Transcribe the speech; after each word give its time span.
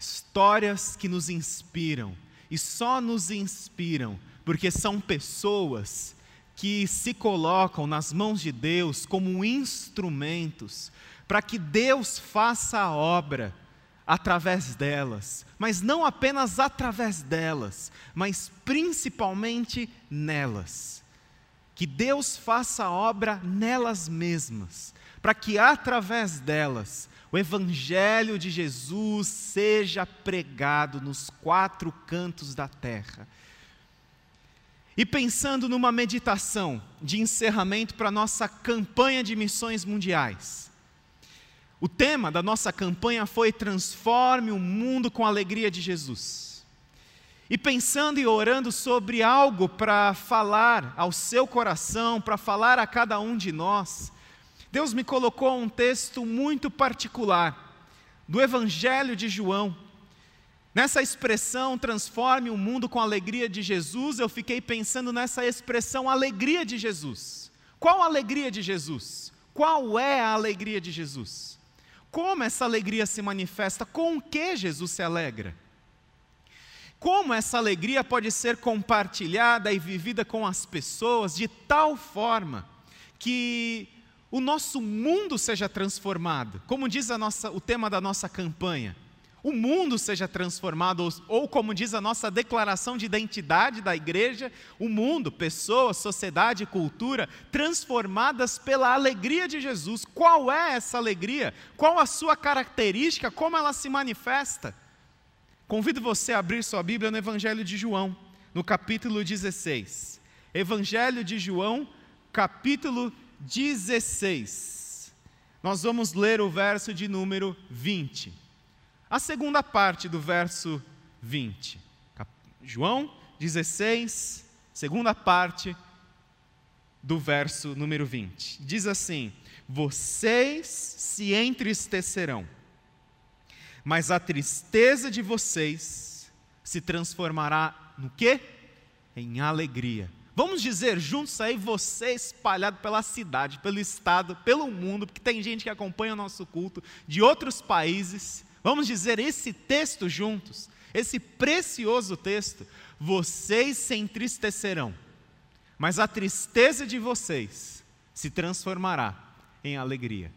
Histórias 0.00 0.96
que 0.96 1.08
nos 1.08 1.28
inspiram 1.28 2.16
e 2.50 2.56
só 2.56 3.00
nos 3.00 3.30
inspiram 3.30 4.18
porque 4.44 4.70
são 4.70 5.00
pessoas 5.00 6.16
que 6.56 6.86
se 6.86 7.12
colocam 7.14 7.86
nas 7.86 8.12
mãos 8.12 8.40
de 8.40 8.50
Deus 8.50 9.04
como 9.04 9.44
instrumentos 9.44 10.90
para 11.28 11.42
que 11.42 11.58
Deus 11.58 12.18
faça 12.18 12.80
a 12.80 12.90
obra 12.90 13.54
através 14.06 14.74
delas, 14.74 15.46
mas 15.56 15.80
não 15.80 16.04
apenas 16.04 16.58
através 16.58 17.22
delas, 17.22 17.92
mas 18.12 18.50
principalmente 18.64 19.88
nelas. 20.10 21.04
Que 21.74 21.86
Deus 21.86 22.36
faça 22.36 22.86
a 22.86 22.90
obra 22.90 23.36
nelas 23.44 24.08
mesmas, 24.08 24.92
para 25.20 25.34
que 25.34 25.58
através 25.58 26.40
delas 26.40 27.08
o 27.32 27.38
Evangelho 27.38 28.38
de 28.38 28.50
Jesus 28.50 29.28
seja 29.28 30.04
pregado 30.04 31.00
nos 31.00 31.30
quatro 31.30 31.92
cantos 32.06 32.54
da 32.54 32.66
terra. 32.66 33.28
E 34.96 35.06
pensando 35.06 35.68
numa 35.68 35.92
meditação 35.92 36.82
de 37.00 37.20
encerramento 37.20 37.94
para 37.94 38.08
a 38.08 38.12
nossa 38.12 38.48
campanha 38.48 39.22
de 39.22 39.36
missões 39.36 39.84
mundiais, 39.84 40.70
o 41.80 41.88
tema 41.88 42.30
da 42.30 42.42
nossa 42.42 42.72
campanha 42.72 43.24
foi 43.24 43.52
Transforme 43.52 44.50
o 44.50 44.58
Mundo 44.58 45.10
com 45.10 45.24
a 45.24 45.28
Alegria 45.28 45.70
de 45.70 45.80
Jesus. 45.80 46.66
E 47.48 47.56
pensando 47.56 48.20
e 48.20 48.26
orando 48.26 48.70
sobre 48.70 49.22
algo 49.22 49.68
para 49.68 50.12
falar 50.14 50.92
ao 50.96 51.10
seu 51.10 51.46
coração, 51.46 52.20
para 52.20 52.36
falar 52.36 52.78
a 52.78 52.86
cada 52.86 53.18
um 53.18 53.36
de 53.36 53.50
nós, 53.50 54.12
Deus 54.72 54.94
me 54.94 55.02
colocou 55.02 55.58
um 55.58 55.68
texto 55.68 56.24
muito 56.24 56.70
particular 56.70 57.74
do 58.28 58.40
Evangelho 58.40 59.16
de 59.16 59.28
João. 59.28 59.76
Nessa 60.72 61.02
expressão, 61.02 61.76
transforme 61.76 62.48
o 62.48 62.56
mundo 62.56 62.88
com 62.88 63.00
a 63.00 63.02
alegria 63.02 63.48
de 63.48 63.60
Jesus, 63.60 64.20
eu 64.20 64.28
fiquei 64.28 64.60
pensando 64.60 65.12
nessa 65.12 65.44
expressão, 65.44 66.08
alegria 66.08 66.64
de 66.64 66.78
Jesus. 66.78 67.50
Qual 67.80 68.00
a 68.00 68.04
alegria 68.04 68.50
de 68.50 68.62
Jesus? 68.62 69.32
Qual 69.52 69.98
é 69.98 70.20
a 70.20 70.28
alegria 70.28 70.80
de 70.80 70.92
Jesus? 70.92 71.58
Como 72.10 72.44
essa 72.44 72.64
alegria 72.64 73.06
se 73.06 73.20
manifesta? 73.20 73.84
Com 73.84 74.20
que 74.20 74.54
Jesus 74.54 74.92
se 74.92 75.02
alegra? 75.02 75.54
Como 77.00 77.34
essa 77.34 77.58
alegria 77.58 78.04
pode 78.04 78.30
ser 78.30 78.58
compartilhada 78.58 79.72
e 79.72 79.78
vivida 79.78 80.24
com 80.24 80.46
as 80.46 80.64
pessoas 80.64 81.34
de 81.34 81.48
tal 81.48 81.96
forma 81.96 82.68
que 83.18 83.88
o 84.30 84.40
nosso 84.40 84.80
mundo 84.80 85.36
seja 85.36 85.68
transformado? 85.68 86.62
Como 86.66 86.88
diz 86.88 87.08
nossa, 87.08 87.50
o 87.50 87.60
tema 87.60 87.90
da 87.90 88.00
nossa 88.00 88.28
campanha, 88.28 88.96
o 89.42 89.52
mundo 89.52 89.98
seja 89.98 90.28
transformado, 90.28 91.00
ou, 91.00 91.12
ou, 91.26 91.48
como 91.48 91.74
diz 91.74 91.94
a 91.94 92.00
nossa 92.00 92.30
declaração 92.30 92.96
de 92.96 93.06
identidade 93.06 93.80
da 93.80 93.96
igreja, 93.96 94.52
o 94.78 94.88
mundo, 94.88 95.32
pessoas, 95.32 95.96
sociedade, 95.96 96.66
cultura, 96.66 97.28
transformadas 97.50 98.58
pela 98.58 98.92
alegria 98.92 99.48
de 99.48 99.60
Jesus. 99.60 100.04
Qual 100.04 100.52
é 100.52 100.74
essa 100.74 100.98
alegria? 100.98 101.54
Qual 101.76 101.98
a 101.98 102.06
sua 102.06 102.36
característica? 102.36 103.30
Como 103.30 103.56
ela 103.56 103.72
se 103.72 103.88
manifesta? 103.88 104.74
Convido 105.66 106.00
você 106.00 106.34
a 106.34 106.38
abrir 106.38 106.62
sua 106.62 106.82
Bíblia 106.82 107.10
no 107.10 107.16
Evangelho 107.16 107.64
de 107.64 107.76
João, 107.78 108.14
no 108.52 108.62
capítulo 108.62 109.24
16. 109.24 110.20
Evangelho 110.52 111.24
de 111.24 111.38
João, 111.38 111.88
capítulo 112.30 113.10
16. 113.10 113.29
Nós 115.62 115.82
vamos 115.82 116.12
ler 116.12 116.40
o 116.40 116.50
verso 116.50 116.94
de 116.94 117.08
número 117.08 117.56
20 117.70 118.40
a 119.10 119.18
segunda 119.18 119.60
parte 119.60 120.08
do 120.08 120.20
verso 120.20 120.80
20. 121.20 121.80
João 122.62 123.12
16, 123.40 124.44
segunda 124.72 125.12
parte 125.12 125.76
do 127.02 127.18
verso 127.18 127.74
número 127.74 128.06
20. 128.06 128.62
Diz 128.62 128.86
assim: 128.86 129.32
Vocês 129.68 130.68
se 130.68 131.34
entristecerão, 131.34 132.46
mas 133.82 134.12
a 134.12 134.20
tristeza 134.20 135.10
de 135.10 135.22
vocês 135.22 136.30
se 136.62 136.80
transformará 136.80 137.94
no 137.98 138.10
quê? 138.10 138.40
Em 139.16 139.40
alegria. 139.40 140.08
Vamos 140.34 140.62
dizer 140.62 140.98
juntos 140.98 141.40
aí, 141.40 141.56
você 141.56 142.12
espalhado 142.12 142.78
pela 142.78 143.02
cidade, 143.02 143.58
pelo 143.58 143.80
estado, 143.80 144.36
pelo 144.36 144.70
mundo, 144.70 145.06
porque 145.06 145.20
tem 145.20 145.42
gente 145.42 145.64
que 145.64 145.70
acompanha 145.70 146.12
o 146.12 146.16
nosso 146.16 146.46
culto 146.46 146.82
de 147.06 147.20
outros 147.20 147.60
países 147.60 148.44
Vamos 148.62 148.86
dizer 148.86 149.18
esse 149.18 149.52
texto 149.52 150.08
juntos, 150.08 150.68
esse 150.92 151.18
precioso 151.18 152.16
texto. 152.16 152.66
Vocês 152.98 153.78
se 153.78 153.96
entristecerão, 153.96 154.94
mas 155.78 155.98
a 155.98 156.06
tristeza 156.06 156.86
de 156.86 156.98
vocês 156.98 157.82
se 158.12 158.30
transformará 158.30 159.32
em 159.64 159.76
alegria. 159.76 160.30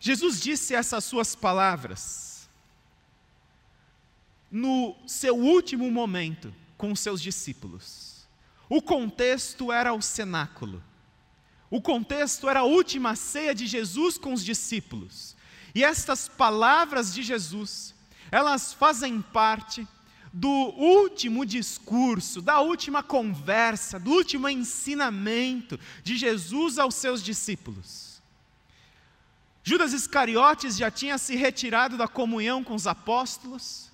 Jesus 0.00 0.40
disse 0.40 0.74
essas 0.74 1.04
suas 1.04 1.34
palavras 1.34 2.48
no 4.50 4.96
seu 5.06 5.36
último 5.36 5.90
momento 5.90 6.52
com 6.76 6.92
os 6.92 7.00
seus 7.00 7.22
discípulos. 7.22 8.13
O 8.74 8.82
contexto 8.82 9.70
era 9.70 9.94
o 9.94 10.02
cenáculo. 10.02 10.82
O 11.70 11.80
contexto 11.80 12.48
era 12.48 12.58
a 12.58 12.64
última 12.64 13.14
ceia 13.14 13.54
de 13.54 13.68
Jesus 13.68 14.18
com 14.18 14.32
os 14.32 14.44
discípulos. 14.44 15.36
E 15.72 15.84
estas 15.84 16.26
palavras 16.26 17.14
de 17.14 17.22
Jesus, 17.22 17.94
elas 18.32 18.74
fazem 18.74 19.22
parte 19.22 19.86
do 20.32 20.48
último 20.48 21.46
discurso, 21.46 22.42
da 22.42 22.58
última 22.58 23.00
conversa, 23.00 23.96
do 23.96 24.10
último 24.10 24.48
ensinamento 24.48 25.78
de 26.02 26.16
Jesus 26.16 26.76
aos 26.76 26.96
seus 26.96 27.22
discípulos. 27.22 28.20
Judas 29.62 29.92
Iscariotes 29.92 30.76
já 30.76 30.90
tinha 30.90 31.16
se 31.16 31.36
retirado 31.36 31.96
da 31.96 32.08
comunhão 32.08 32.64
com 32.64 32.74
os 32.74 32.88
apóstolos. 32.88 33.93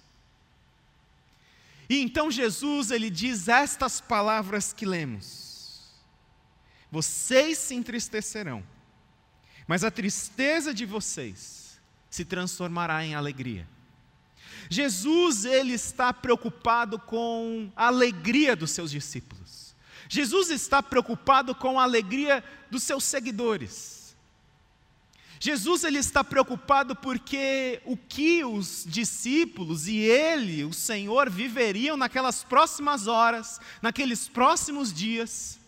E 1.90 2.00
então 2.00 2.30
Jesus 2.30 2.92
ele 2.92 3.10
diz 3.10 3.48
estas 3.48 4.00
palavras 4.00 4.72
que 4.72 4.86
lemos: 4.86 5.90
Vocês 6.88 7.58
se 7.58 7.74
entristecerão, 7.74 8.64
mas 9.66 9.82
a 9.82 9.90
tristeza 9.90 10.72
de 10.72 10.86
vocês 10.86 11.80
se 12.08 12.24
transformará 12.24 13.04
em 13.04 13.16
alegria. 13.16 13.68
Jesus 14.68 15.44
ele 15.44 15.72
está 15.72 16.12
preocupado 16.12 16.96
com 16.96 17.72
a 17.74 17.88
alegria 17.88 18.54
dos 18.54 18.70
seus 18.70 18.92
discípulos. 18.92 19.74
Jesus 20.08 20.48
está 20.50 20.80
preocupado 20.80 21.56
com 21.56 21.80
a 21.80 21.82
alegria 21.82 22.44
dos 22.70 22.84
seus 22.84 23.02
seguidores. 23.02 23.99
Jesus 25.42 25.84
ele 25.84 25.98
está 25.98 26.22
preocupado 26.22 26.94
porque 26.94 27.80
o 27.86 27.96
que 27.96 28.44
os 28.44 28.84
discípulos 28.86 29.88
e 29.88 29.96
ele, 29.96 30.64
o 30.64 30.72
Senhor, 30.74 31.30
viveriam 31.30 31.96
naquelas 31.96 32.44
próximas 32.44 33.06
horas, 33.06 33.58
naqueles 33.80 34.28
próximos 34.28 34.92
dias, 34.92 35.58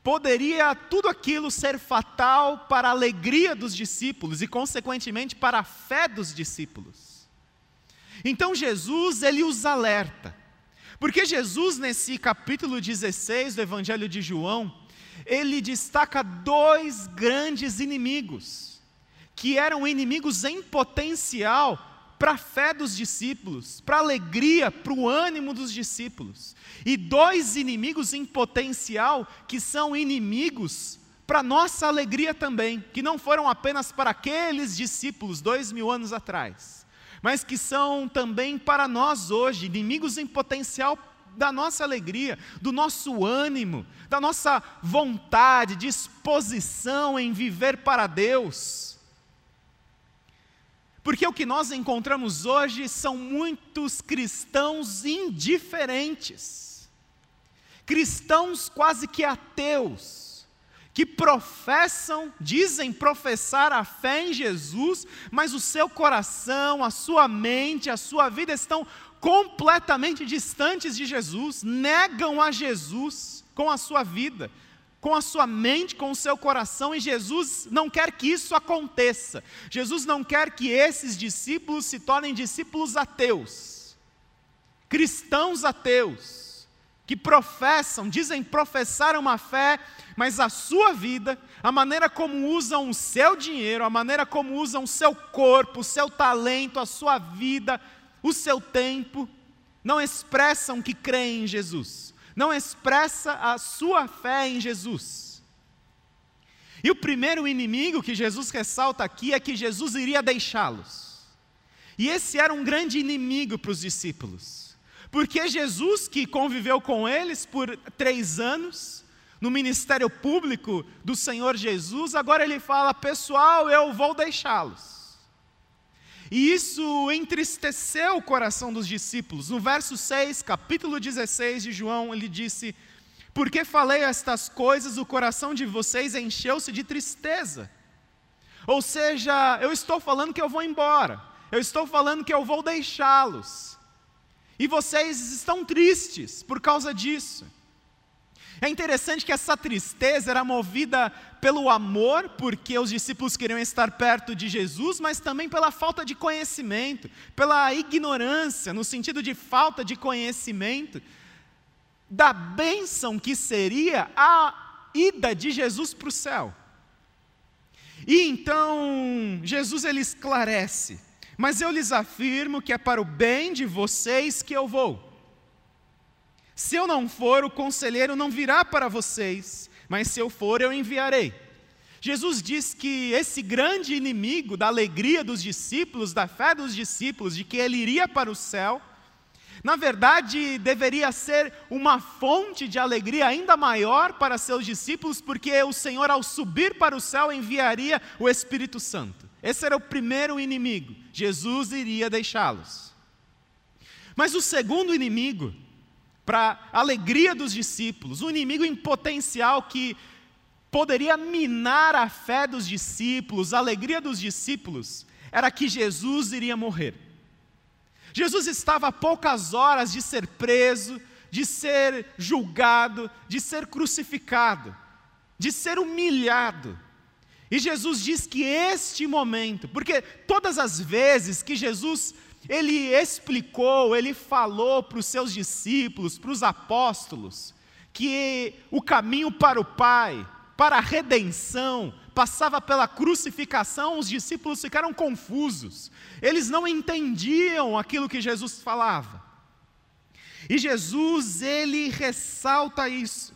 poderia 0.00 0.76
tudo 0.76 1.08
aquilo 1.08 1.50
ser 1.50 1.76
fatal 1.76 2.66
para 2.68 2.86
a 2.86 2.92
alegria 2.92 3.56
dos 3.56 3.74
discípulos 3.74 4.42
e, 4.42 4.46
consequentemente, 4.46 5.34
para 5.34 5.58
a 5.58 5.64
fé 5.64 6.06
dos 6.06 6.32
discípulos. 6.32 7.26
Então 8.24 8.54
Jesus, 8.54 9.24
ele 9.24 9.42
os 9.42 9.66
alerta. 9.66 10.32
Porque 11.00 11.26
Jesus, 11.26 11.78
nesse 11.78 12.16
capítulo 12.16 12.80
16 12.80 13.56
do 13.56 13.62
Evangelho 13.62 14.08
de 14.08 14.22
João, 14.22 14.72
ele 15.26 15.60
destaca 15.60 16.22
dois 16.22 17.06
grandes 17.08 17.80
inimigos, 17.80 18.80
que 19.34 19.56
eram 19.56 19.86
inimigos 19.86 20.44
em 20.44 20.62
potencial 20.62 21.84
para 22.18 22.32
a 22.32 22.38
fé 22.38 22.74
dos 22.74 22.96
discípulos, 22.96 23.80
para 23.80 23.98
a 23.98 24.00
alegria, 24.00 24.70
para 24.70 24.92
o 24.92 25.08
ânimo 25.08 25.54
dos 25.54 25.72
discípulos. 25.72 26.56
E 26.84 26.96
dois 26.96 27.54
inimigos 27.56 28.12
em 28.12 28.24
potencial 28.24 29.26
que 29.46 29.60
são 29.60 29.96
inimigos 29.96 30.98
para 31.26 31.42
nossa 31.42 31.86
alegria 31.86 32.32
também, 32.32 32.82
que 32.92 33.02
não 33.02 33.18
foram 33.18 33.48
apenas 33.48 33.92
para 33.92 34.10
aqueles 34.10 34.76
discípulos 34.76 35.42
dois 35.42 35.70
mil 35.70 35.90
anos 35.90 36.10
atrás, 36.10 36.86
mas 37.22 37.44
que 37.44 37.58
são 37.58 38.08
também 38.08 38.56
para 38.56 38.88
nós 38.88 39.30
hoje, 39.30 39.66
inimigos 39.66 40.16
em 40.16 40.26
potencial 40.26 40.96
da 41.38 41.52
nossa 41.52 41.84
alegria, 41.84 42.36
do 42.60 42.72
nosso 42.72 43.24
ânimo, 43.24 43.86
da 44.08 44.20
nossa 44.20 44.60
vontade, 44.82 45.76
disposição 45.76 47.18
em 47.18 47.32
viver 47.32 47.78
para 47.78 48.08
Deus. 48.08 48.98
Porque 51.02 51.26
o 51.26 51.32
que 51.32 51.46
nós 51.46 51.70
encontramos 51.70 52.44
hoje 52.44 52.88
são 52.88 53.16
muitos 53.16 54.00
cristãos 54.00 55.04
indiferentes, 55.06 56.88
cristãos 57.86 58.68
quase 58.68 59.06
que 59.06 59.24
ateus, 59.24 60.46
que 60.92 61.06
professam, 61.06 62.34
dizem 62.40 62.92
professar 62.92 63.72
a 63.72 63.84
fé 63.84 64.26
em 64.26 64.32
Jesus, 64.32 65.06
mas 65.30 65.54
o 65.54 65.60
seu 65.60 65.88
coração, 65.88 66.82
a 66.82 66.90
sua 66.90 67.28
mente, 67.28 67.88
a 67.88 67.96
sua 67.96 68.28
vida 68.28 68.52
estão 68.52 68.84
completamente 69.20 70.24
distantes 70.24 70.96
de 70.96 71.04
Jesus, 71.04 71.62
negam 71.62 72.40
a 72.40 72.50
Jesus 72.50 73.44
com 73.54 73.70
a 73.70 73.76
sua 73.76 74.02
vida, 74.02 74.50
com 75.00 75.14
a 75.14 75.20
sua 75.20 75.46
mente, 75.46 75.94
com 75.94 76.10
o 76.10 76.16
seu 76.16 76.36
coração, 76.36 76.94
e 76.94 77.00
Jesus 77.00 77.68
não 77.70 77.88
quer 77.88 78.12
que 78.12 78.28
isso 78.28 78.54
aconteça. 78.54 79.42
Jesus 79.70 80.04
não 80.04 80.24
quer 80.24 80.50
que 80.50 80.68
esses 80.68 81.16
discípulos 81.16 81.86
se 81.86 82.00
tornem 82.00 82.34
discípulos 82.34 82.96
ateus, 82.96 83.96
cristãos 84.88 85.64
ateus, 85.64 86.48
que 87.06 87.16
professam, 87.16 88.06
dizem 88.06 88.42
professar 88.42 89.16
uma 89.16 89.38
fé, 89.38 89.78
mas 90.14 90.38
a 90.38 90.50
sua 90.50 90.92
vida, 90.92 91.38
a 91.62 91.72
maneira 91.72 92.10
como 92.10 92.48
usam 92.48 92.90
o 92.90 92.92
seu 92.92 93.34
dinheiro, 93.34 93.82
a 93.82 93.88
maneira 93.88 94.26
como 94.26 94.56
usam 94.56 94.82
o 94.82 94.86
seu 94.86 95.14
corpo, 95.14 95.80
o 95.80 95.84
seu 95.84 96.10
talento, 96.10 96.78
a 96.78 96.84
sua 96.84 97.16
vida, 97.16 97.80
o 98.28 98.32
seu 98.32 98.60
tempo, 98.60 99.28
não 99.82 100.00
expressam 100.00 100.82
que 100.82 100.94
creem 100.94 101.44
em 101.44 101.46
Jesus, 101.46 102.14
não 102.34 102.52
expressa 102.52 103.32
a 103.34 103.58
sua 103.58 104.06
fé 104.06 104.48
em 104.48 104.60
Jesus. 104.60 105.42
E 106.82 106.90
o 106.90 106.96
primeiro 106.96 107.48
inimigo 107.48 108.02
que 108.02 108.14
Jesus 108.14 108.50
ressalta 108.50 109.02
aqui 109.02 109.32
é 109.32 109.40
que 109.40 109.56
Jesus 109.56 109.94
iria 109.94 110.22
deixá-los. 110.22 111.18
E 111.98 112.08
esse 112.08 112.38
era 112.38 112.54
um 112.54 112.62
grande 112.62 112.98
inimigo 112.98 113.58
para 113.58 113.72
os 113.72 113.80
discípulos, 113.80 114.76
porque 115.10 115.48
Jesus, 115.48 116.06
que 116.06 116.26
conviveu 116.26 116.80
com 116.80 117.08
eles 117.08 117.44
por 117.44 117.76
três 117.96 118.38
anos, 118.38 119.04
no 119.40 119.50
ministério 119.50 120.10
público 120.10 120.84
do 121.04 121.16
Senhor 121.16 121.56
Jesus, 121.56 122.14
agora 122.14 122.44
ele 122.44 122.60
fala: 122.60 122.92
pessoal, 122.92 123.68
eu 123.68 123.92
vou 123.92 124.14
deixá-los. 124.14 124.97
E 126.30 126.52
isso 126.52 127.10
entristeceu 127.10 128.16
o 128.16 128.22
coração 128.22 128.72
dos 128.72 128.86
discípulos. 128.86 129.48
No 129.48 129.58
verso 129.58 129.96
6, 129.96 130.42
capítulo 130.42 131.00
16 131.00 131.62
de 131.62 131.72
João, 131.72 132.14
ele 132.14 132.28
disse: 132.28 132.74
Porque 133.32 133.64
falei 133.64 134.02
estas 134.02 134.48
coisas, 134.48 134.98
o 134.98 135.06
coração 135.06 135.54
de 135.54 135.64
vocês 135.64 136.14
encheu-se 136.14 136.70
de 136.70 136.84
tristeza. 136.84 137.70
Ou 138.66 138.82
seja, 138.82 139.58
eu 139.62 139.72
estou 139.72 139.98
falando 139.98 140.34
que 140.34 140.42
eu 140.42 140.48
vou 140.48 140.62
embora, 140.62 141.22
eu 141.50 141.58
estou 141.58 141.86
falando 141.86 142.24
que 142.24 142.34
eu 142.34 142.44
vou 142.44 142.62
deixá-los. 142.62 143.78
E 144.58 144.66
vocês 144.66 145.32
estão 145.32 145.64
tristes 145.64 146.42
por 146.42 146.60
causa 146.60 146.92
disso. 146.92 147.46
É 148.60 148.68
interessante 148.68 149.24
que 149.24 149.32
essa 149.32 149.56
tristeza 149.56 150.30
era 150.30 150.44
movida 150.44 151.10
pelo 151.40 151.70
amor, 151.70 152.30
porque 152.30 152.78
os 152.78 152.90
discípulos 152.90 153.36
queriam 153.36 153.58
estar 153.58 153.92
perto 153.92 154.34
de 154.34 154.48
Jesus, 154.48 154.98
mas 154.98 155.20
também 155.20 155.48
pela 155.48 155.70
falta 155.70 156.04
de 156.04 156.14
conhecimento, 156.14 157.08
pela 157.36 157.72
ignorância, 157.72 158.74
no 158.74 158.82
sentido 158.82 159.22
de 159.22 159.34
falta 159.34 159.84
de 159.84 159.94
conhecimento, 159.94 161.00
da 162.10 162.32
bênção 162.32 163.18
que 163.18 163.36
seria 163.36 164.10
a 164.16 164.88
ida 164.94 165.34
de 165.34 165.50
Jesus 165.52 165.94
para 165.94 166.08
o 166.08 166.12
céu. 166.12 166.54
E 168.06 168.22
então, 168.22 169.40
Jesus 169.44 169.84
ele 169.84 170.00
esclarece: 170.00 170.98
Mas 171.36 171.60
eu 171.60 171.70
lhes 171.70 171.92
afirmo 171.92 172.62
que 172.62 172.72
é 172.72 172.78
para 172.78 173.00
o 173.00 173.04
bem 173.04 173.52
de 173.52 173.64
vocês 173.66 174.42
que 174.42 174.54
eu 174.54 174.66
vou. 174.66 175.07
Se 176.58 176.74
eu 176.74 176.88
não 176.88 177.08
for, 177.08 177.44
o 177.44 177.50
conselheiro 177.50 178.16
não 178.16 178.28
virá 178.28 178.64
para 178.64 178.88
vocês, 178.88 179.70
mas 179.88 180.08
se 180.08 180.18
eu 180.18 180.28
for, 180.28 180.60
eu 180.60 180.72
enviarei. 180.72 181.32
Jesus 182.00 182.42
diz 182.42 182.74
que 182.74 183.12
esse 183.12 183.42
grande 183.42 183.94
inimigo 183.94 184.56
da 184.56 184.66
alegria 184.66 185.22
dos 185.22 185.40
discípulos, 185.40 186.12
da 186.12 186.26
fé 186.26 186.56
dos 186.56 186.74
discípulos, 186.74 187.36
de 187.36 187.44
que 187.44 187.58
ele 187.58 187.76
iria 187.76 188.08
para 188.08 188.28
o 188.28 188.34
céu, 188.34 188.82
na 189.62 189.76
verdade 189.76 190.58
deveria 190.58 191.12
ser 191.12 191.52
uma 191.70 192.00
fonte 192.00 192.66
de 192.66 192.76
alegria 192.76 193.28
ainda 193.28 193.56
maior 193.56 194.14
para 194.14 194.36
seus 194.36 194.66
discípulos, 194.66 195.20
porque 195.20 195.62
o 195.62 195.72
Senhor, 195.72 196.10
ao 196.10 196.24
subir 196.24 196.76
para 196.76 196.96
o 196.96 197.00
céu, 197.00 197.32
enviaria 197.32 198.02
o 198.18 198.28
Espírito 198.28 198.80
Santo. 198.80 199.30
Esse 199.40 199.64
era 199.64 199.76
o 199.76 199.80
primeiro 199.80 200.40
inimigo, 200.40 200.92
Jesus 201.12 201.70
iria 201.70 202.10
deixá-los. 202.10 202.92
Mas 204.16 204.34
o 204.34 204.40
segundo 204.40 204.92
inimigo, 204.92 205.54
para 206.28 206.60
alegria 206.70 207.34
dos 207.34 207.54
discípulos, 207.54 208.20
um 208.20 208.28
inimigo 208.28 208.62
em 208.62 208.76
potencial 208.76 209.62
que 209.62 209.96
poderia 210.70 211.16
minar 211.16 211.94
a 211.94 212.06
fé 212.10 212.46
dos 212.46 212.68
discípulos, 212.68 213.54
a 213.54 213.58
alegria 213.58 213.98
dos 213.98 214.20
discípulos, 214.20 215.06
era 215.32 215.50
que 215.50 215.66
Jesus 215.66 216.32
iria 216.32 216.54
morrer. 216.54 216.94
Jesus 218.12 218.46
estava 218.46 218.88
a 218.88 218.92
poucas 218.92 219.54
horas 219.54 219.90
de 219.90 220.02
ser 220.02 220.26
preso, 220.26 221.00
de 221.30 221.46
ser 221.46 222.12
julgado, 222.18 223.10
de 223.26 223.40
ser 223.40 223.66
crucificado, 223.66 224.76
de 225.38 225.50
ser 225.50 225.78
humilhado. 225.78 226.78
E 227.50 227.58
Jesus 227.58 228.04
diz 228.04 228.26
que 228.26 228.42
este 228.44 229.06
momento, 229.06 229.66
porque 229.66 230.02
todas 230.02 230.58
as 230.58 230.78
vezes 230.78 231.42
que 231.42 231.56
Jesus 231.56 232.14
ele 232.48 232.94
explicou, 232.94 233.94
ele 233.94 234.14
falou 234.14 234.82
para 234.82 234.98
os 234.98 235.06
seus 235.06 235.34
discípulos, 235.34 236.18
para 236.18 236.30
os 236.30 236.42
apóstolos, 236.42 237.54
que 237.92 238.54
o 238.70 238.80
caminho 238.80 239.30
para 239.30 239.60
o 239.60 239.64
Pai, 239.64 240.26
para 240.56 240.78
a 240.78 240.80
redenção, 240.80 241.92
passava 242.14 242.60
pela 242.60 242.88
crucificação, 242.88 243.98
os 243.98 244.08
discípulos 244.08 244.60
ficaram 244.60 244.92
confusos, 244.92 245.90
eles 246.22 246.48
não 246.48 246.66
entendiam 246.66 247.76
aquilo 247.76 248.08
que 248.08 248.20
Jesus 248.20 248.60
falava. 248.60 249.22
E 250.48 250.56
Jesus, 250.56 251.42
ele 251.42 251.90
ressalta 251.90 252.88
isso. 252.88 253.34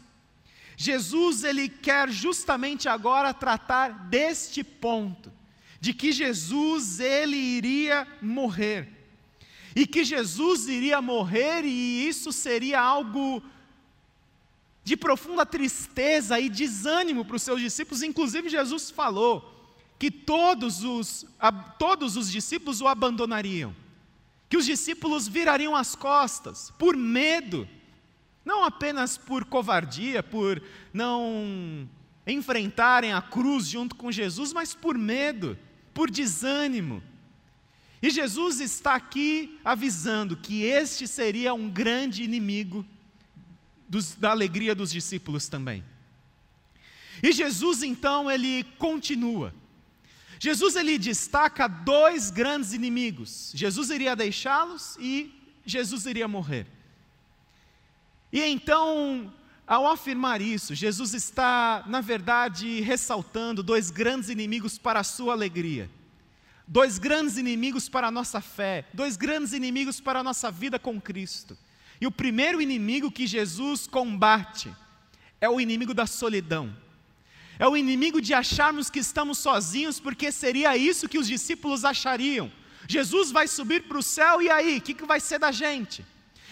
Jesus, 0.77 1.45
ele 1.45 1.69
quer 1.69 2.09
justamente 2.09 2.89
agora 2.89 3.35
tratar 3.35 4.09
deste 4.09 4.65
ponto 4.65 5.31
de 5.81 5.93
que 5.93 6.13
Jesus 6.13 7.01
ele 7.01 7.37
iria 7.37 8.07
morrer. 8.21 9.02
E 9.75 9.87
que 9.87 10.05
Jesus 10.05 10.69
iria 10.69 11.01
morrer 11.01 11.65
e 11.65 12.07
isso 12.07 12.33
seria 12.33 12.81
algo 12.81 13.43
de 14.85 14.97
profunda 14.97 15.47
tristeza 15.47 16.39
e 16.41 16.49
desânimo 16.49 17.25
para 17.25 17.37
os 17.37 17.43
seus 17.43 17.61
discípulos. 17.61 18.03
Inclusive 18.03 18.49
Jesus 18.49 18.91
falou 18.91 19.49
que 19.99 20.11
todos 20.11 20.83
os, 20.83 21.25
todos 21.79 22.17
os 22.17 22.31
discípulos 22.31 22.81
o 22.81 22.89
abandonariam, 22.89 23.75
que 24.49 24.57
os 24.57 24.67
discípulos 24.67 25.29
virariam 25.29 25.77
as 25.77 25.95
costas 25.95 26.73
por 26.79 26.97
medo, 26.97 27.69
não 28.45 28.65
apenas 28.65 29.17
por 29.17 29.45
covardia, 29.45 30.23
por 30.23 30.61
não 30.93 31.89
enfrentarem 32.27 33.13
a 33.13 33.23
cruz 33.23 33.67
junto 33.69 33.95
com 33.95 34.11
Jesus, 34.11 34.53
mas 34.53 34.75
por 34.75 34.99
medo 34.99 35.57
por 35.95 36.11
desânimo. 36.11 37.03
E 38.03 38.11
Jesus 38.11 38.59
está 38.59 38.95
aqui 38.97 39.59
avisando 39.65 40.37
que 40.37 40.65
este 40.65 41.07
seria 41.07 41.55
um 41.55 41.71
grande 41.71 42.25
inimigo 42.25 42.85
dos, 43.89 44.17
da 44.17 44.31
alegria 44.31 44.75
dos 44.75 44.91
discípulos 44.91 45.47
também. 45.49 45.85
E 47.23 47.31
Jesus 47.31 47.83
então 47.85 48.29
ele 48.29 48.65
continua. 48.77 49.55
Jesus 50.41 50.75
ele 50.75 50.99
destaca 50.99 51.69
dois 51.69 52.29
grandes 52.29 52.73
inimigos. 52.73 53.53
Jesus 53.55 53.91
iria 53.91 54.17
deixá-los 54.17 54.97
e 54.99 55.33
Jesus 55.65 56.05
iria 56.05 56.27
morrer. 56.27 56.67
E 58.33 58.41
então 58.43 59.33
ao 59.67 59.87
afirmar 59.87 60.41
isso, 60.43 60.75
Jesus 60.75 61.15
está, 61.15 61.85
na 61.87 62.01
verdade, 62.01 62.81
ressaltando 62.81 63.63
dois 63.63 63.91
grandes 63.91 64.29
inimigos 64.29 64.77
para 64.77 65.01
a 65.01 65.05
sua 65.05 65.33
alegria, 65.33 65.89
dois 66.67 66.99
grandes 66.99 67.37
inimigos 67.37 67.89
para 67.89 68.09
a 68.09 68.11
nossa 68.11 68.41
fé, 68.41 68.87
dois 68.93 69.17
grandes 69.17 69.53
inimigos 69.53 70.01
para 70.01 70.21
a 70.21 70.23
nossa 70.23 70.51
vida 70.51 70.79
com 70.79 71.01
Cristo. 71.01 71.57
E 72.01 72.07
o 72.07 72.11
primeiro 72.11 72.61
inimigo 72.61 73.11
que 73.11 73.27
Jesus 73.27 73.87
combate 73.87 74.75
é 75.41 75.49
o 75.49 75.61
inimigo 75.61 75.95
da 75.95 76.07
solidão. 76.07 76.75
É 77.59 77.69
o 77.69 77.77
inimigo 77.77 78.21
de 78.21 78.35
acharmos 78.35 78.91
que 78.91 78.99
estamos 78.99 79.39
sozinhos, 79.39 80.01
porque 80.01 80.33
seria 80.33 80.77
isso 80.77 81.09
que 81.09 81.19
os 81.19 81.29
discípulos 81.29 81.85
achariam. 81.85 82.51
Jesus 82.89 83.31
vai 83.31 83.47
subir 83.47 83.85
para 83.85 83.99
o 83.99 84.03
céu 84.03 84.43
e 84.43 84.51
aí, 84.51 84.79
o 84.79 84.81
que, 84.81 84.95
que 84.95 85.05
vai 85.05 85.21
ser 85.21 85.39
da 85.39 85.53
gente? 85.53 86.05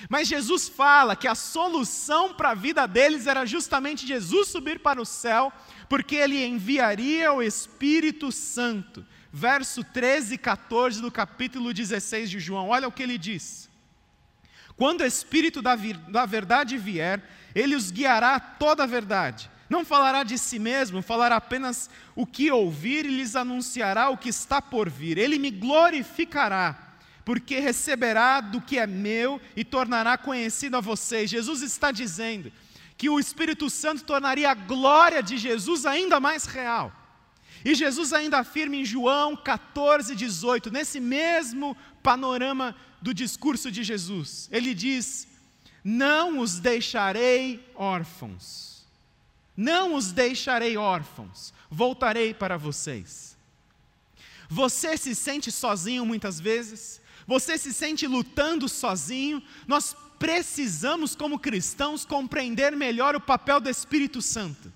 Mas 0.08 0.28
Jesus 0.28 0.68
fala 0.68 1.16
que 1.16 1.28
a 1.28 1.34
solução 1.34 2.32
para 2.32 2.50
a 2.50 2.54
vida 2.54 2.86
deles 2.86 3.26
era 3.26 3.44
justamente 3.44 4.06
Jesus 4.06 4.48
subir 4.48 4.78
para 4.78 5.00
o 5.00 5.04
céu, 5.04 5.52
porque 5.88 6.16
ele 6.16 6.44
enviaria 6.44 7.32
o 7.32 7.42
Espírito 7.42 8.30
Santo. 8.32 9.04
Verso 9.32 9.84
13 9.84 10.34
e 10.34 10.38
14 10.38 11.00
do 11.00 11.10
capítulo 11.10 11.72
16 11.72 12.28
de 12.28 12.40
João, 12.40 12.68
olha 12.68 12.88
o 12.88 12.92
que 12.92 13.02
ele 13.02 13.16
diz. 13.16 13.68
Quando 14.76 15.02
o 15.02 15.06
Espírito 15.06 15.60
da, 15.60 15.76
da 15.76 16.26
verdade 16.26 16.76
vier, 16.76 17.22
ele 17.54 17.76
os 17.76 17.90
guiará 17.90 18.36
a 18.36 18.40
toda 18.40 18.84
a 18.84 18.86
verdade. 18.86 19.50
Não 19.68 19.84
falará 19.84 20.24
de 20.24 20.36
si 20.36 20.58
mesmo, 20.58 21.00
falará 21.00 21.36
apenas 21.36 21.88
o 22.16 22.26
que 22.26 22.50
ouvir 22.50 23.06
e 23.06 23.16
lhes 23.16 23.36
anunciará 23.36 24.10
o 24.10 24.16
que 24.16 24.28
está 24.28 24.60
por 24.60 24.90
vir. 24.90 25.16
Ele 25.16 25.38
me 25.38 25.50
glorificará, 25.50 26.96
porque 27.24 27.60
receberá 27.60 28.40
do 28.40 28.60
que 28.60 28.80
é 28.80 28.86
meu 28.86 29.40
e 29.54 29.64
tornará 29.64 30.18
conhecido 30.18 30.76
a 30.76 30.80
vocês. 30.80 31.30
Jesus 31.30 31.62
está 31.62 31.92
dizendo 31.92 32.50
que 32.96 33.08
o 33.08 33.20
Espírito 33.20 33.70
Santo 33.70 34.02
tornaria 34.02 34.50
a 34.50 34.54
glória 34.54 35.22
de 35.22 35.38
Jesus 35.38 35.86
ainda 35.86 36.18
mais 36.18 36.46
real. 36.46 36.92
E 37.64 37.74
Jesus 37.74 38.12
ainda 38.12 38.38
afirma 38.38 38.76
em 38.76 38.84
João 38.84 39.36
14, 39.36 40.14
18, 40.14 40.70
nesse 40.70 40.98
mesmo 40.98 41.76
panorama 42.02 42.74
do 43.02 43.12
discurso 43.12 43.70
de 43.70 43.82
Jesus, 43.82 44.48
ele 44.50 44.72
diz: 44.74 45.28
Não 45.84 46.38
os 46.38 46.58
deixarei 46.58 47.64
órfãos, 47.74 48.86
não 49.56 49.94
os 49.94 50.10
deixarei 50.10 50.76
órfãos, 50.76 51.52
voltarei 51.70 52.32
para 52.32 52.56
vocês. 52.56 53.36
Você 54.48 54.96
se 54.96 55.14
sente 55.14 55.52
sozinho 55.52 56.04
muitas 56.04 56.40
vezes, 56.40 57.00
você 57.26 57.58
se 57.58 57.72
sente 57.72 58.06
lutando 58.06 58.68
sozinho, 58.68 59.42
nós 59.68 59.94
precisamos, 60.18 61.14
como 61.14 61.38
cristãos, 61.38 62.04
compreender 62.04 62.74
melhor 62.74 63.14
o 63.14 63.20
papel 63.20 63.60
do 63.60 63.68
Espírito 63.70 64.20
Santo 64.20 64.72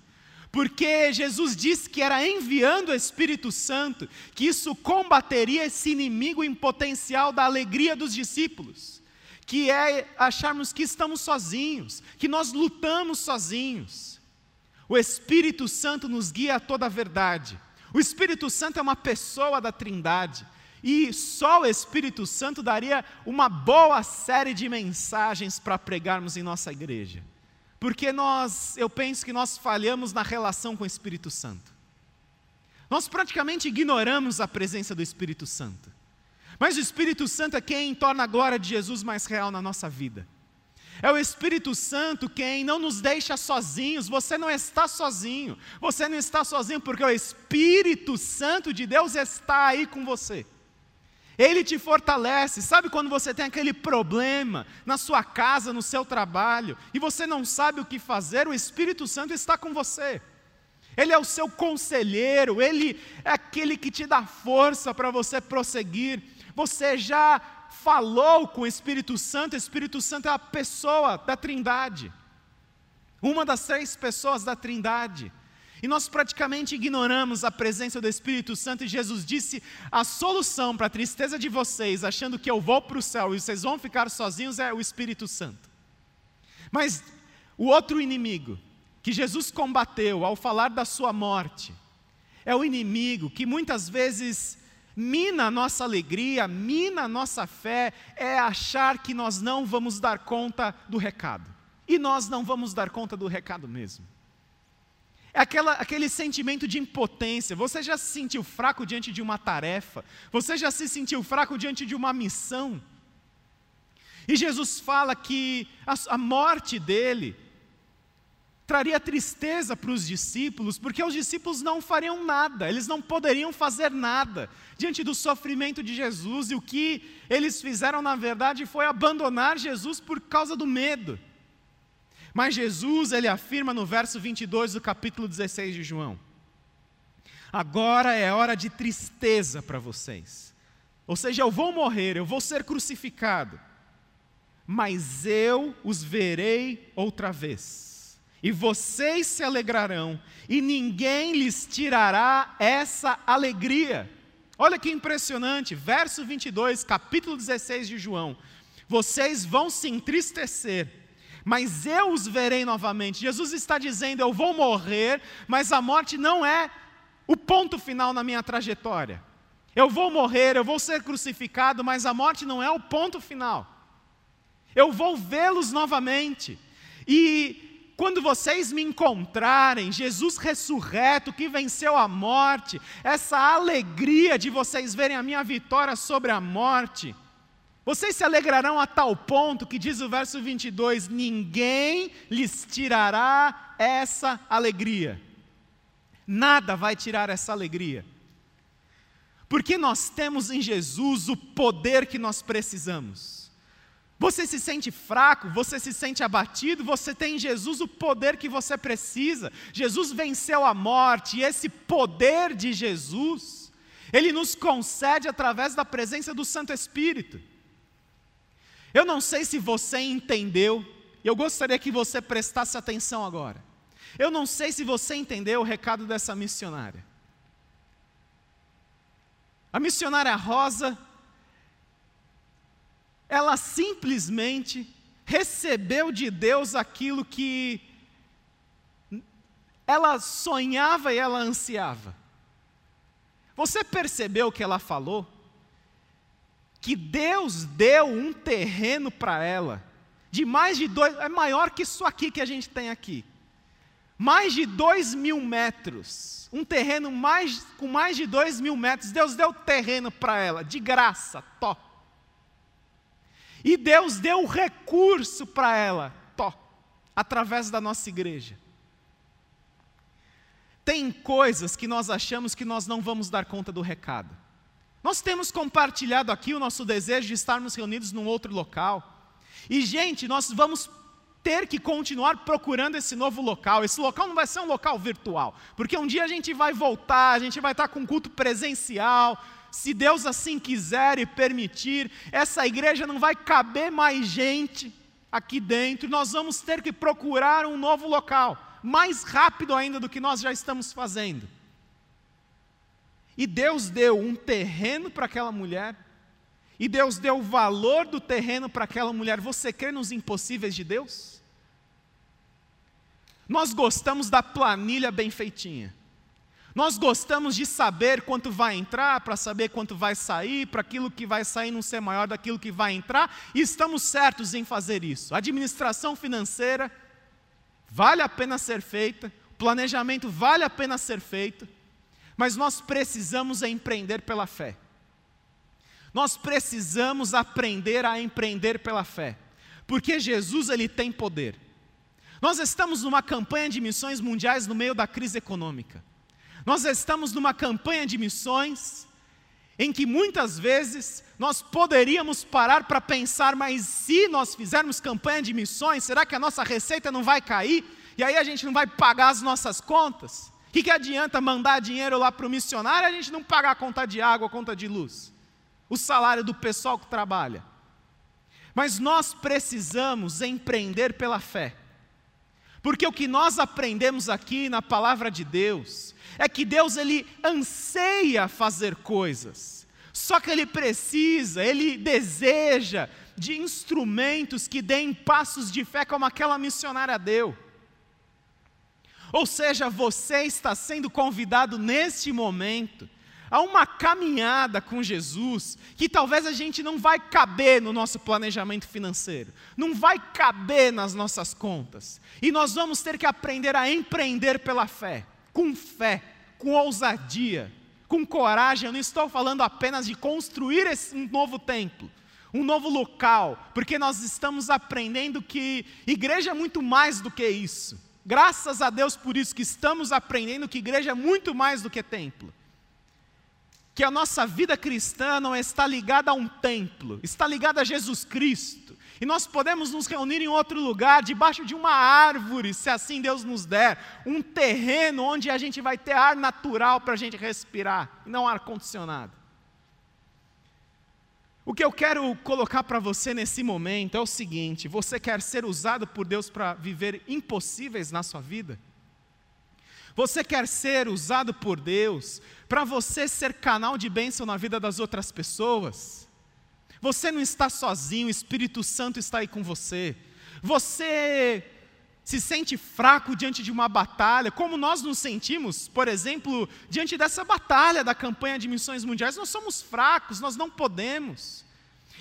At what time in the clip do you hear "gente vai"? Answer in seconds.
286.27-286.73, 287.37-287.73, 435.57-435.97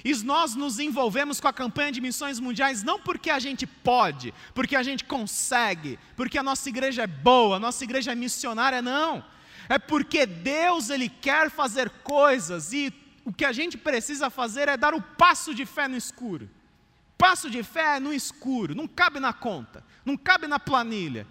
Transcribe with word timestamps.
E 0.04 0.14
nós 0.16 0.54
nos 0.54 0.78
envolvemos 0.78 1.40
com 1.40 1.48
a 1.48 1.52
campanha 1.54 1.90
de 1.90 2.02
missões 2.02 2.38
mundiais 2.38 2.82
não 2.82 3.00
porque 3.00 3.30
a 3.30 3.38
gente 3.38 3.66
pode, 3.66 4.34
porque 4.52 4.76
a 4.76 4.82
gente 4.82 5.04
consegue, 5.04 5.98
porque 6.14 6.36
a 6.36 6.42
nossa 6.42 6.68
igreja 6.68 7.04
é 7.04 7.06
boa, 7.06 7.56
a 7.56 7.60
nossa 7.60 7.82
igreja 7.82 8.12
é 8.12 8.14
missionária, 8.14 8.82
não. 8.82 9.24
É 9.70 9.78
porque 9.78 10.26
Deus 10.26 10.90
ele 10.90 11.08
quer 11.08 11.50
fazer 11.50 11.88
coisas 12.02 12.74
e 12.74 12.92
o 13.24 13.32
que 13.32 13.46
a 13.46 13.52
gente 13.52 13.78
precisa 13.78 14.28
fazer 14.28 14.68
é 14.68 14.76
dar 14.76 14.92
o 14.92 15.00
passo 15.00 15.54
de 15.54 15.64
fé 15.64 15.88
no 15.88 15.96
escuro. 15.96 16.50
Passo 17.24 17.48
de 17.48 17.62
fé 17.62 17.96
é 17.96 18.00
no 18.00 18.12
escuro, 18.12 18.74
não 18.74 18.86
cabe 18.86 19.18
na 19.18 19.32
conta, 19.32 19.82
não 20.04 20.14
cabe 20.14 20.46
na 20.46 20.60
planilha. 20.60 21.26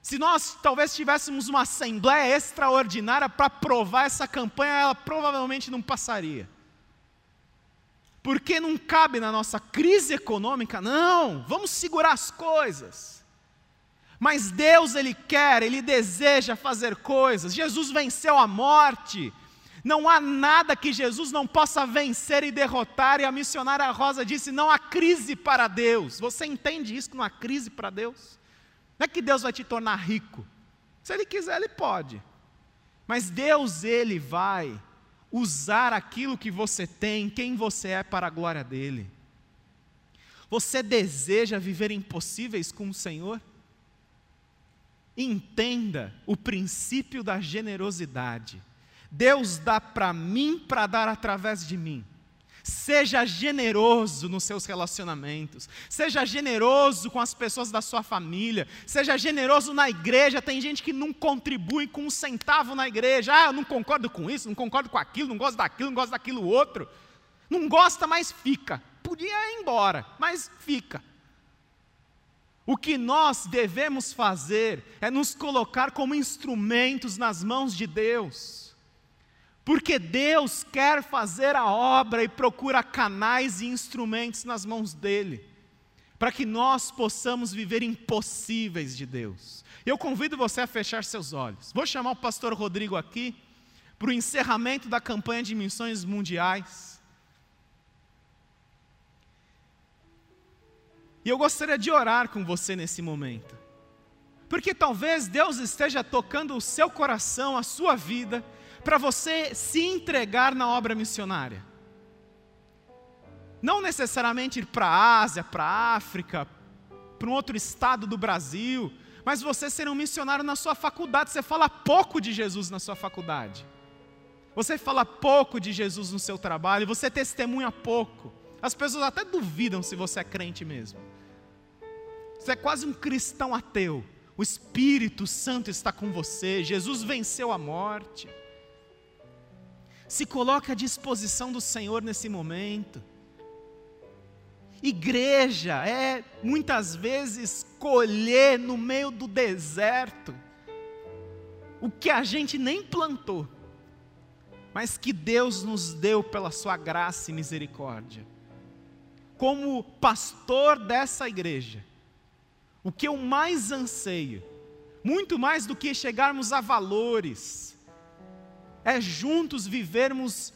Se 0.00 0.18
nós 0.18 0.56
talvez 0.62 0.96
tivéssemos 0.96 1.50
uma 1.50 1.60
assembleia 1.60 2.34
extraordinária 2.34 3.28
para 3.28 3.44
aprovar 3.44 4.06
essa 4.06 4.26
campanha, 4.26 4.72
ela 4.72 4.94
provavelmente 4.94 5.70
não 5.70 5.82
passaria. 5.82 6.48
Porque 8.22 8.58
não 8.58 8.78
cabe 8.78 9.20
na 9.20 9.30
nossa 9.30 9.60
crise 9.60 10.14
econômica, 10.14 10.80
não, 10.80 11.44
vamos 11.46 11.70
segurar 11.70 12.12
as 12.12 12.30
coisas. 12.30 13.22
Mas 14.18 14.50
Deus, 14.50 14.94
Ele 14.94 15.12
quer, 15.12 15.62
Ele 15.62 15.82
deseja 15.82 16.56
fazer 16.56 16.96
coisas. 16.96 17.52
Jesus 17.52 17.90
venceu 17.90 18.38
a 18.38 18.46
morte. 18.46 19.30
Não 19.84 20.08
há 20.08 20.20
nada 20.20 20.76
que 20.76 20.92
Jesus 20.92 21.32
não 21.32 21.46
possa 21.46 21.84
vencer 21.84 22.44
e 22.44 22.52
derrotar. 22.52 23.20
E 23.20 23.24
a 23.24 23.32
missionária 23.32 23.90
Rosa 23.90 24.24
disse: 24.24 24.52
não 24.52 24.70
há 24.70 24.78
crise 24.78 25.34
para 25.34 25.66
Deus. 25.66 26.20
Você 26.20 26.46
entende 26.46 26.94
isso? 26.94 27.10
Que 27.10 27.16
não 27.16 27.24
há 27.24 27.30
crise 27.30 27.68
para 27.68 27.90
Deus? 27.90 28.38
Não 28.98 29.04
é 29.04 29.08
que 29.08 29.20
Deus 29.20 29.42
vai 29.42 29.52
te 29.52 29.64
tornar 29.64 29.96
rico. 29.96 30.46
Se 31.02 31.12
Ele 31.12 31.26
quiser, 31.26 31.56
Ele 31.56 31.68
pode. 31.68 32.22
Mas 33.06 33.28
Deus, 33.28 33.82
Ele 33.82 34.18
vai 34.18 34.80
usar 35.32 35.92
aquilo 35.92 36.38
que 36.38 36.50
você 36.50 36.86
tem, 36.86 37.28
quem 37.28 37.56
você 37.56 37.88
é, 37.88 38.02
para 38.02 38.28
a 38.28 38.30
glória 38.30 38.62
dEle. 38.62 39.10
Você 40.48 40.82
deseja 40.82 41.58
viver 41.58 41.90
impossíveis 41.90 42.70
com 42.70 42.88
o 42.88 42.94
Senhor? 42.94 43.40
Entenda 45.16 46.14
o 46.26 46.36
princípio 46.36 47.24
da 47.24 47.40
generosidade. 47.40 48.62
Deus 49.14 49.58
dá 49.58 49.78
para 49.78 50.10
mim 50.10 50.58
para 50.58 50.86
dar 50.86 51.06
através 51.06 51.66
de 51.66 51.76
mim. 51.76 52.02
Seja 52.64 53.26
generoso 53.26 54.26
nos 54.26 54.44
seus 54.44 54.64
relacionamentos, 54.64 55.68
seja 55.90 56.24
generoso 56.24 57.10
com 57.10 57.20
as 57.20 57.34
pessoas 57.34 57.70
da 57.70 57.82
sua 57.82 58.02
família, 58.02 58.66
seja 58.86 59.18
generoso 59.18 59.74
na 59.74 59.90
igreja. 59.90 60.40
Tem 60.40 60.60
gente 60.62 60.82
que 60.82 60.94
não 60.94 61.12
contribui 61.12 61.86
com 61.86 62.06
um 62.06 62.10
centavo 62.10 62.74
na 62.74 62.88
igreja. 62.88 63.34
Ah, 63.34 63.46
eu 63.46 63.52
não 63.52 63.64
concordo 63.64 64.08
com 64.08 64.30
isso, 64.30 64.48
não 64.48 64.54
concordo 64.54 64.88
com 64.88 64.96
aquilo, 64.96 65.28
não 65.28 65.36
gosto 65.36 65.58
daquilo, 65.58 65.90
não 65.90 65.94
gosto 65.94 66.12
daquilo 66.12 66.46
outro. 66.46 66.88
Não 67.50 67.68
gosta, 67.68 68.06
mas 68.06 68.32
fica. 68.32 68.82
Podia 69.02 69.28
ir 69.52 69.60
embora, 69.60 70.06
mas 70.18 70.50
fica. 70.60 71.04
O 72.64 72.78
que 72.78 72.96
nós 72.96 73.44
devemos 73.44 74.12
fazer 74.12 74.96
é 75.02 75.10
nos 75.10 75.34
colocar 75.34 75.90
como 75.90 76.14
instrumentos 76.14 77.18
nas 77.18 77.44
mãos 77.44 77.76
de 77.76 77.86
Deus 77.86 78.71
porque 79.64 79.98
Deus 79.98 80.64
quer 80.64 81.02
fazer 81.02 81.54
a 81.54 81.66
obra 81.66 82.24
e 82.24 82.28
procura 82.28 82.82
canais 82.82 83.60
e 83.60 83.66
instrumentos 83.66 84.44
nas 84.44 84.64
mãos 84.64 84.92
dele, 84.92 85.44
para 86.18 86.32
que 86.32 86.44
nós 86.44 86.90
possamos 86.90 87.52
viver 87.52 87.82
impossíveis 87.82 88.96
de 88.96 89.06
Deus. 89.06 89.64
Eu 89.84 89.96
convido 89.96 90.36
você 90.36 90.60
a 90.60 90.66
fechar 90.66 91.04
seus 91.04 91.32
olhos. 91.32 91.72
Vou 91.72 91.86
chamar 91.86 92.12
o 92.12 92.16
pastor 92.16 92.52
Rodrigo 92.54 92.96
aqui 92.96 93.34
para 93.98 94.08
o 94.08 94.12
encerramento 94.12 94.88
da 94.88 95.00
campanha 95.00 95.42
de 95.42 95.54
missões 95.54 96.04
mundiais. 96.04 97.00
E 101.24 101.28
eu 101.28 101.38
gostaria 101.38 101.78
de 101.78 101.90
orar 101.90 102.28
com 102.28 102.44
você 102.44 102.74
nesse 102.74 103.00
momento. 103.00 103.56
Porque 104.48 104.74
talvez 104.74 105.28
Deus 105.28 105.58
esteja 105.58 106.02
tocando 106.02 106.56
o 106.56 106.60
seu 106.60 106.90
coração, 106.90 107.56
a 107.56 107.62
sua 107.62 107.94
vida, 107.94 108.44
para 108.84 108.98
você 108.98 109.54
se 109.54 109.80
entregar 109.80 110.54
na 110.54 110.68
obra 110.68 110.94
missionária. 110.94 111.64
Não 113.60 113.80
necessariamente 113.80 114.58
ir 114.58 114.66
para 114.66 114.86
a 114.86 115.20
Ásia, 115.22 115.44
para 115.44 115.64
a 115.64 115.94
África, 115.96 116.48
para 117.18 117.28
um 117.28 117.32
outro 117.32 117.56
estado 117.56 118.06
do 118.06 118.18
Brasil, 118.18 118.92
mas 119.24 119.40
você 119.40 119.70
ser 119.70 119.88
um 119.88 119.94
missionário 119.94 120.44
na 120.44 120.56
sua 120.56 120.74
faculdade. 120.74 121.30
Você 121.30 121.42
fala 121.42 121.68
pouco 121.68 122.20
de 122.20 122.32
Jesus 122.32 122.70
na 122.70 122.80
sua 122.80 122.96
faculdade. 122.96 123.64
Você 124.54 124.76
fala 124.76 125.04
pouco 125.04 125.60
de 125.60 125.72
Jesus 125.72 126.12
no 126.12 126.18
seu 126.18 126.36
trabalho, 126.36 126.86
você 126.86 127.08
testemunha 127.08 127.70
pouco. 127.70 128.32
As 128.60 128.74
pessoas 128.74 129.04
até 129.04 129.24
duvidam 129.24 129.82
se 129.82 129.96
você 129.96 130.20
é 130.20 130.24
crente 130.24 130.64
mesmo. 130.64 131.00
Você 132.38 132.52
é 132.52 132.56
quase 132.56 132.84
um 132.84 132.92
cristão 132.92 133.54
ateu. 133.54 134.04
O 134.36 134.42
Espírito 134.42 135.26
Santo 135.26 135.70
está 135.70 135.92
com 135.92 136.10
você. 136.10 136.64
Jesus 136.64 137.02
venceu 137.02 137.52
a 137.52 137.58
morte. 137.58 138.28
Se 140.12 140.26
coloque 140.26 140.70
à 140.70 140.74
disposição 140.74 141.50
do 141.50 141.58
Senhor 141.58 142.02
nesse 142.02 142.28
momento. 142.28 143.02
Igreja 144.82 145.88
é 145.88 146.22
muitas 146.42 146.94
vezes 146.94 147.64
colher 147.78 148.58
no 148.58 148.76
meio 148.76 149.10
do 149.10 149.26
deserto 149.26 150.34
o 151.80 151.90
que 151.90 152.10
a 152.10 152.22
gente 152.24 152.58
nem 152.58 152.82
plantou, 152.82 153.48
mas 154.74 154.98
que 154.98 155.14
Deus 155.14 155.62
nos 155.62 155.94
deu 155.94 156.22
pela 156.22 156.50
Sua 156.50 156.76
graça 156.76 157.30
e 157.30 157.34
misericórdia. 157.34 158.26
Como 159.38 159.82
pastor 159.82 160.78
dessa 160.78 161.26
igreja, 161.26 161.82
o 162.84 162.92
que 162.92 163.08
eu 163.08 163.16
mais 163.16 163.72
anseio, 163.72 164.42
muito 165.02 165.38
mais 165.38 165.64
do 165.64 165.74
que 165.74 165.94
chegarmos 165.94 166.52
a 166.52 166.60
valores, 166.60 167.71
é 168.84 169.00
juntos 169.00 169.66
vivermos 169.66 170.52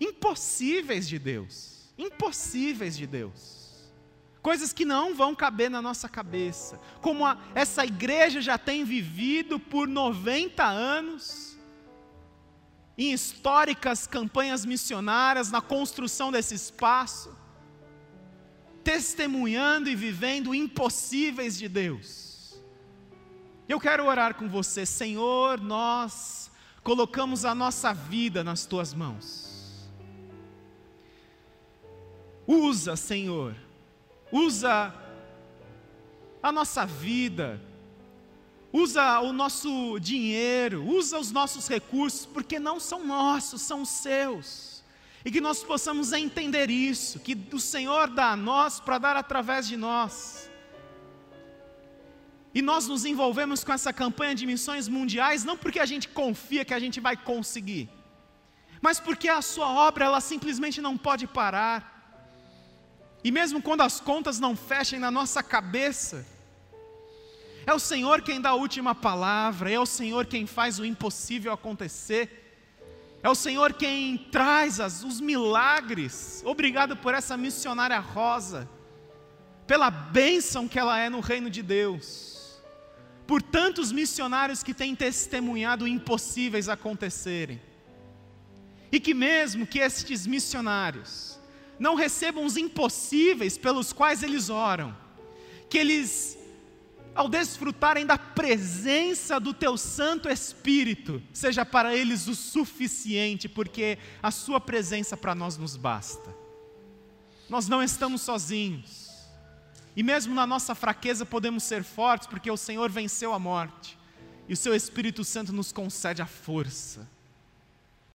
impossíveis 0.00 1.08
de 1.08 1.18
Deus. 1.18 1.92
Impossíveis 1.98 2.96
de 2.96 3.06
Deus. 3.06 3.56
Coisas 4.42 4.72
que 4.72 4.84
não 4.84 5.14
vão 5.14 5.34
caber 5.34 5.70
na 5.70 5.82
nossa 5.82 6.08
cabeça. 6.08 6.78
Como 7.00 7.26
a, 7.26 7.36
essa 7.54 7.84
igreja 7.84 8.40
já 8.40 8.56
tem 8.56 8.84
vivido 8.84 9.58
por 9.58 9.88
90 9.88 10.64
anos, 10.64 11.56
em 12.96 13.12
históricas 13.12 14.06
campanhas 14.06 14.64
missionárias, 14.64 15.50
na 15.50 15.60
construção 15.60 16.30
desse 16.32 16.54
espaço, 16.54 17.36
testemunhando 18.82 19.88
e 19.90 19.96
vivendo 19.96 20.54
impossíveis 20.54 21.58
de 21.58 21.68
Deus. 21.68 22.56
Eu 23.68 23.80
quero 23.80 24.06
orar 24.06 24.34
com 24.34 24.48
você, 24.48 24.86
Senhor, 24.86 25.60
nós 25.60 26.45
colocamos 26.86 27.44
a 27.44 27.52
nossa 27.52 27.92
vida 27.92 28.44
nas 28.44 28.64
tuas 28.64 28.94
mãos. 28.94 29.90
Usa, 32.46 32.94
Senhor, 32.94 33.56
usa 34.30 34.94
a 36.40 36.52
nossa 36.52 36.86
vida, 36.86 37.60
usa 38.72 39.18
o 39.18 39.32
nosso 39.32 39.98
dinheiro, 39.98 40.84
usa 40.86 41.18
os 41.18 41.32
nossos 41.32 41.66
recursos, 41.66 42.24
porque 42.24 42.60
não 42.60 42.78
são 42.78 43.04
nossos, 43.04 43.62
são 43.62 43.84
seus. 43.84 44.84
E 45.24 45.30
que 45.32 45.40
nós 45.40 45.64
possamos 45.64 46.12
entender 46.12 46.70
isso, 46.70 47.18
que 47.18 47.36
o 47.52 47.58
Senhor 47.58 48.08
dá 48.08 48.30
a 48.30 48.36
nós 48.36 48.78
para 48.78 48.98
dar 48.98 49.16
através 49.16 49.66
de 49.66 49.76
nós. 49.76 50.45
E 52.56 52.62
nós 52.62 52.86
nos 52.88 53.04
envolvemos 53.04 53.62
com 53.62 53.70
essa 53.70 53.92
campanha 53.92 54.34
de 54.34 54.46
missões 54.46 54.88
mundiais 54.88 55.44
não 55.44 55.58
porque 55.58 55.78
a 55.78 55.84
gente 55.84 56.08
confia 56.08 56.64
que 56.64 56.72
a 56.72 56.78
gente 56.78 56.98
vai 56.98 57.14
conseguir, 57.14 57.86
mas 58.80 58.98
porque 58.98 59.28
a 59.28 59.42
sua 59.42 59.68
obra 59.68 60.06
ela 60.06 60.22
simplesmente 60.22 60.80
não 60.80 60.96
pode 60.96 61.26
parar. 61.26 61.78
E 63.22 63.30
mesmo 63.30 63.60
quando 63.60 63.82
as 63.82 64.00
contas 64.00 64.40
não 64.40 64.56
fechem 64.56 64.98
na 64.98 65.10
nossa 65.10 65.42
cabeça, 65.42 66.26
é 67.66 67.74
o 67.74 67.78
Senhor 67.78 68.22
quem 68.22 68.40
dá 68.40 68.50
a 68.50 68.54
última 68.54 68.94
palavra, 68.94 69.70
é 69.70 69.78
o 69.78 69.84
Senhor 69.84 70.24
quem 70.24 70.46
faz 70.46 70.78
o 70.78 70.84
impossível 70.86 71.52
acontecer. 71.52 72.24
É 73.22 73.28
o 73.28 73.34
Senhor 73.34 73.74
quem 73.74 74.16
traz 74.16 74.80
as, 74.80 75.04
os 75.04 75.20
milagres. 75.20 76.42
Obrigado 76.42 76.96
por 76.96 77.12
essa 77.12 77.36
missionária 77.36 77.98
rosa, 77.98 78.66
pela 79.66 79.90
bênção 79.90 80.66
que 80.66 80.78
ela 80.78 80.98
é 80.98 81.10
no 81.10 81.20
reino 81.20 81.50
de 81.50 81.62
Deus 81.62 82.35
por 83.26 83.42
tantos 83.42 83.90
missionários 83.90 84.62
que 84.62 84.72
têm 84.72 84.94
testemunhado 84.94 85.86
impossíveis 85.86 86.68
acontecerem. 86.68 87.60
E 88.92 89.00
que 89.00 89.12
mesmo 89.12 89.66
que 89.66 89.80
estes 89.80 90.26
missionários 90.26 91.38
não 91.78 91.94
recebam 91.94 92.44
os 92.44 92.56
impossíveis 92.56 93.58
pelos 93.58 93.92
quais 93.92 94.22
eles 94.22 94.48
oram, 94.48 94.96
que 95.68 95.76
eles, 95.76 96.38
ao 97.14 97.28
desfrutarem 97.28 98.06
da 98.06 98.16
presença 98.16 99.40
do 99.40 99.52
Teu 99.52 99.76
Santo 99.76 100.28
Espírito, 100.28 101.20
seja 101.32 101.66
para 101.66 101.94
eles 101.94 102.28
o 102.28 102.34
suficiente, 102.34 103.48
porque 103.48 103.98
a 104.22 104.30
Sua 104.30 104.60
presença 104.60 105.16
para 105.16 105.34
nós 105.34 105.56
nos 105.56 105.76
basta. 105.76 106.34
Nós 107.48 107.68
não 107.68 107.82
estamos 107.82 108.22
sozinhos. 108.22 109.05
E 109.96 110.02
mesmo 110.02 110.34
na 110.34 110.46
nossa 110.46 110.74
fraqueza 110.74 111.24
podemos 111.24 111.64
ser 111.64 111.82
fortes, 111.82 112.28
porque 112.28 112.50
o 112.50 112.56
Senhor 112.56 112.90
venceu 112.90 113.32
a 113.32 113.38
morte. 113.38 113.98
E 114.46 114.52
o 114.52 114.56
seu 114.56 114.74
Espírito 114.74 115.24
Santo 115.24 115.52
nos 115.52 115.72
concede 115.72 116.20
a 116.20 116.26
força. 116.26 117.08